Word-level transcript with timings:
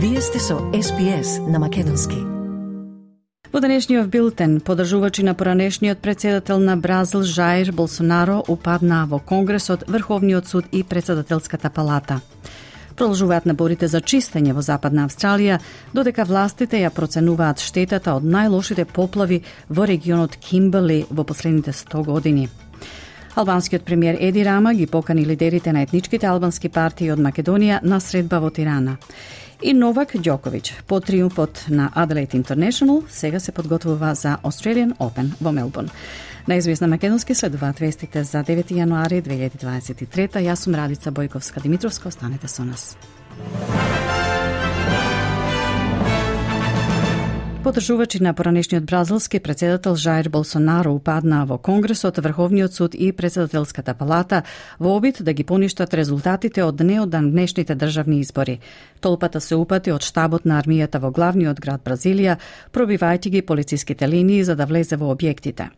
Вие 0.00 0.20
сте 0.20 0.38
со 0.38 0.58
СПС 0.82 1.38
на 1.48 1.58
Македонски. 1.58 2.14
Во 3.52 3.60
денешниот 3.60 4.06
билтен, 4.06 4.60
подржувачи 4.60 5.24
на 5.24 5.34
поранешниот 5.34 5.98
председател 5.98 6.60
на 6.60 6.76
Бразил 6.76 7.22
Жаир 7.24 7.72
Болсонаро 7.72 8.44
упаднаа 8.48 9.06
во 9.06 9.18
Конгресот, 9.18 9.82
Врховниот 9.88 10.46
суд 10.46 10.64
и 10.72 10.84
председателската 10.84 11.70
палата. 11.70 12.20
Продолжуваат 12.96 13.46
наборите 13.46 13.88
за 13.88 13.98
чистење 13.98 14.54
во 14.54 14.62
Западна 14.62 15.08
Австралија, 15.08 15.58
додека 15.92 16.24
властите 16.24 16.78
ја 16.78 16.94
проценуваат 16.94 17.58
штетата 17.58 18.14
од 18.14 18.22
најлошите 18.22 18.84
поплави 18.84 19.42
во 19.68 19.82
регионот 19.82 20.36
Кимберли 20.36 21.06
во 21.10 21.24
последните 21.24 21.72
100 21.72 22.04
години. 22.04 22.48
Албанскиот 23.38 23.84
премиер 23.84 24.16
Еди 24.20 24.44
Рама 24.44 24.74
ги 24.74 24.86
покани 24.86 25.26
лидерите 25.26 25.72
на 25.72 25.82
етничките 25.82 26.26
албански 26.26 26.68
партии 26.68 27.12
од 27.14 27.20
Македонија 27.22 27.78
на 27.86 28.00
средба 28.02 28.40
во 28.42 28.50
Тирана. 28.50 28.96
И 29.62 29.70
Новак 29.78 30.16
Ѓоковиќ, 30.18 30.72
по 30.90 30.98
триумфот 30.98 31.68
на 31.70 31.86
Adelaide 31.94 32.34
International, 32.34 33.04
сега 33.08 33.38
се 33.38 33.52
подготвува 33.52 34.14
за 34.14 34.38
Australian 34.42 34.96
Open 34.98 35.30
во 35.40 35.52
Мелбурн. 35.52 35.90
На 36.48 36.56
известна 36.56 36.88
македонски 36.88 37.34
следуваат 37.34 37.78
вестите 37.78 38.24
за 38.24 38.42
9 38.42 38.74
јануари 38.74 39.22
2023. 39.22 40.42
Јас 40.42 40.66
сум 40.66 40.74
Радица 40.74 41.12
Бојковска 41.12 41.62
Димитровска, 41.62 42.08
останете 42.08 42.48
со 42.48 42.64
нас. 42.64 42.96
Подржувачи 47.68 48.22
на 48.22 48.32
поранешниот 48.34 48.84
бразилски 48.84 49.40
председател 49.40 49.96
Жаир 49.96 50.28
Болсонаро 50.28 50.88
упаднаа 50.94 51.44
во 51.44 51.58
Конгресот, 51.58 52.16
Врховниот 52.16 52.72
суд 52.72 52.94
и 52.94 53.12
председателската 53.12 53.94
палата 53.94 54.42
во 54.80 54.96
обид 54.96 55.20
да 55.20 55.32
ги 55.32 55.44
поништат 55.44 55.94
резултатите 55.94 56.64
од 56.64 56.80
неодан 56.80 57.30
днешните 57.30 57.74
државни 57.74 58.20
избори. 58.20 58.60
Толпата 59.00 59.40
се 59.40 59.54
упати 59.54 59.92
од 59.92 60.00
штабот 60.00 60.48
на 60.48 60.56
армијата 60.62 60.96
во 60.96 61.10
главниот 61.12 61.60
град 61.60 61.84
Бразилија, 61.84 62.38
пробивајќи 62.72 63.28
ги 63.28 63.42
полициските 63.42 64.08
линии 64.08 64.44
за 64.44 64.56
да 64.56 64.64
влезе 64.64 64.96
во 64.96 65.12
објектите. 65.12 65.68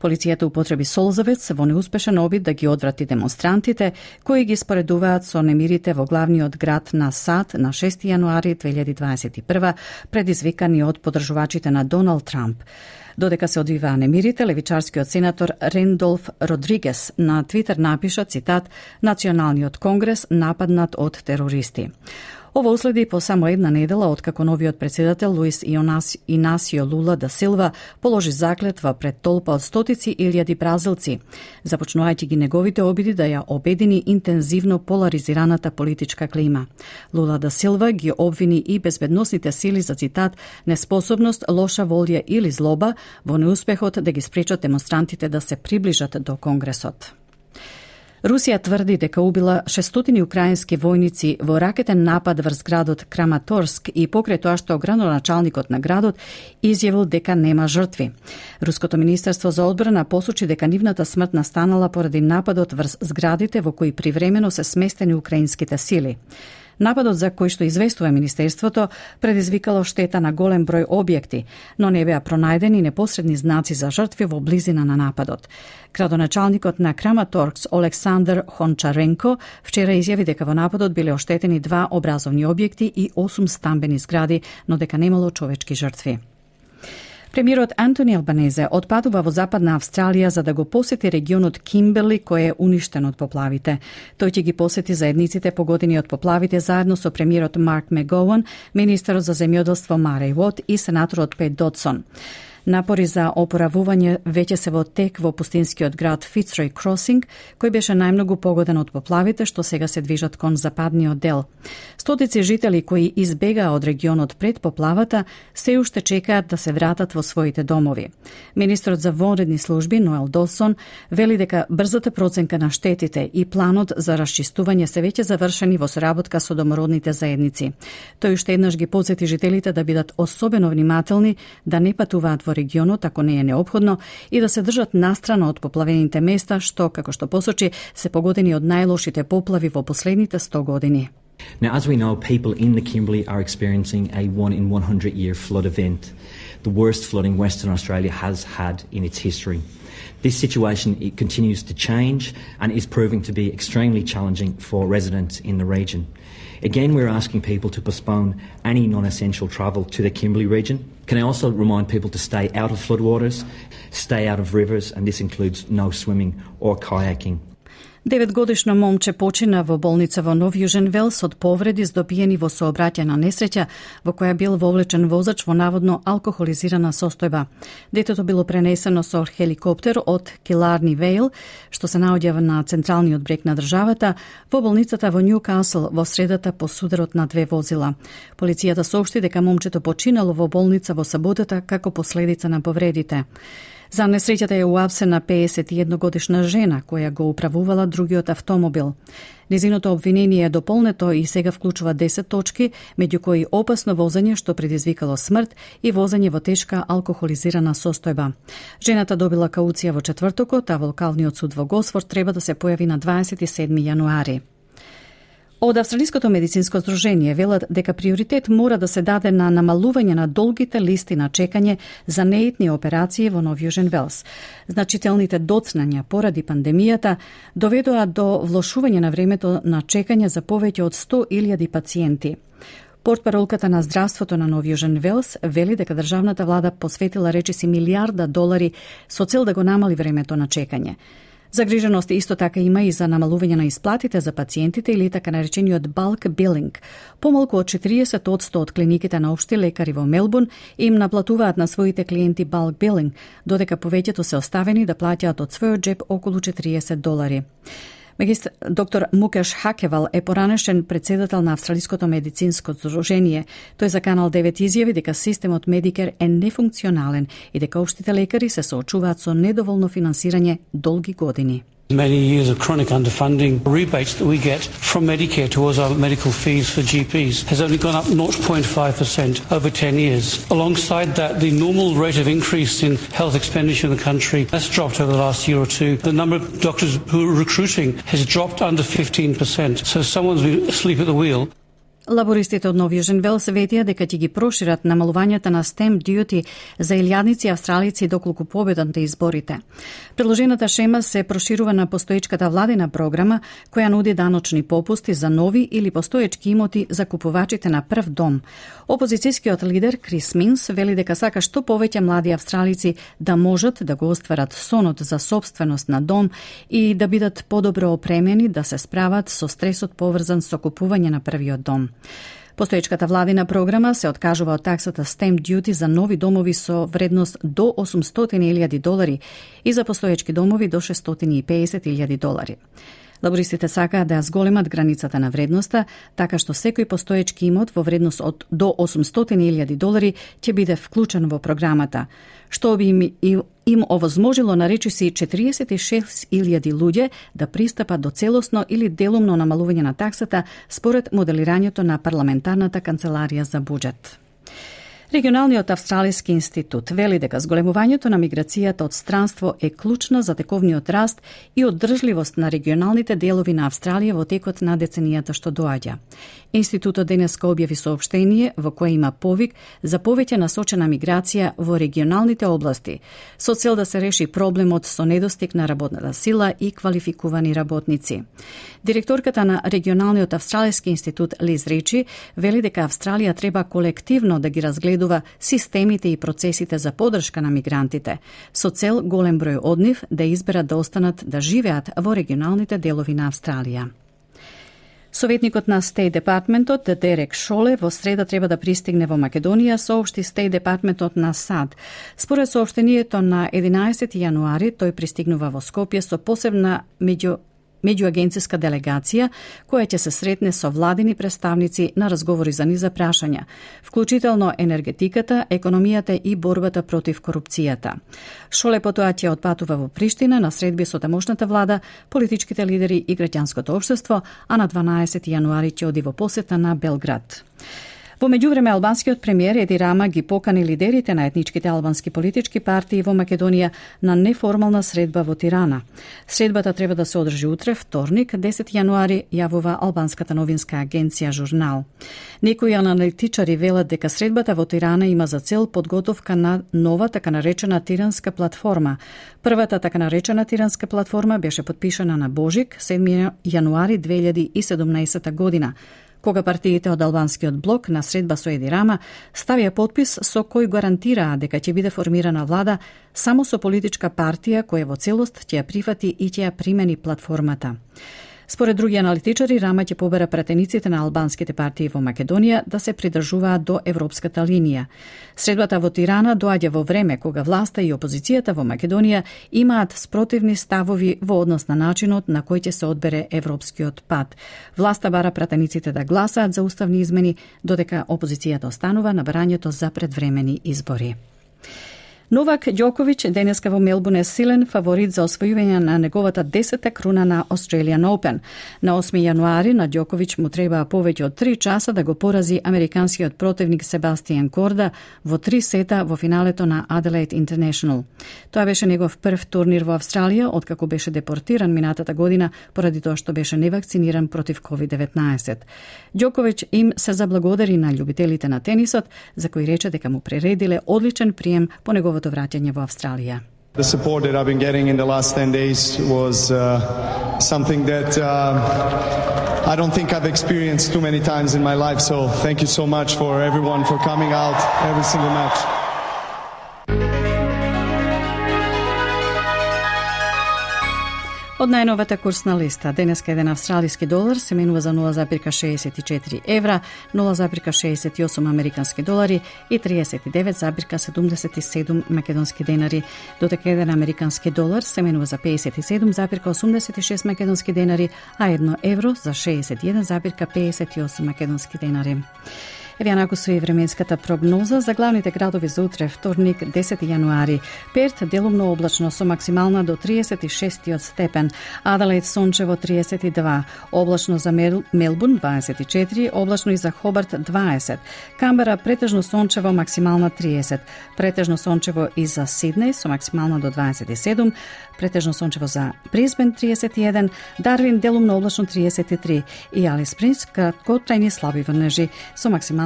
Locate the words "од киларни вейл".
180.06-181.32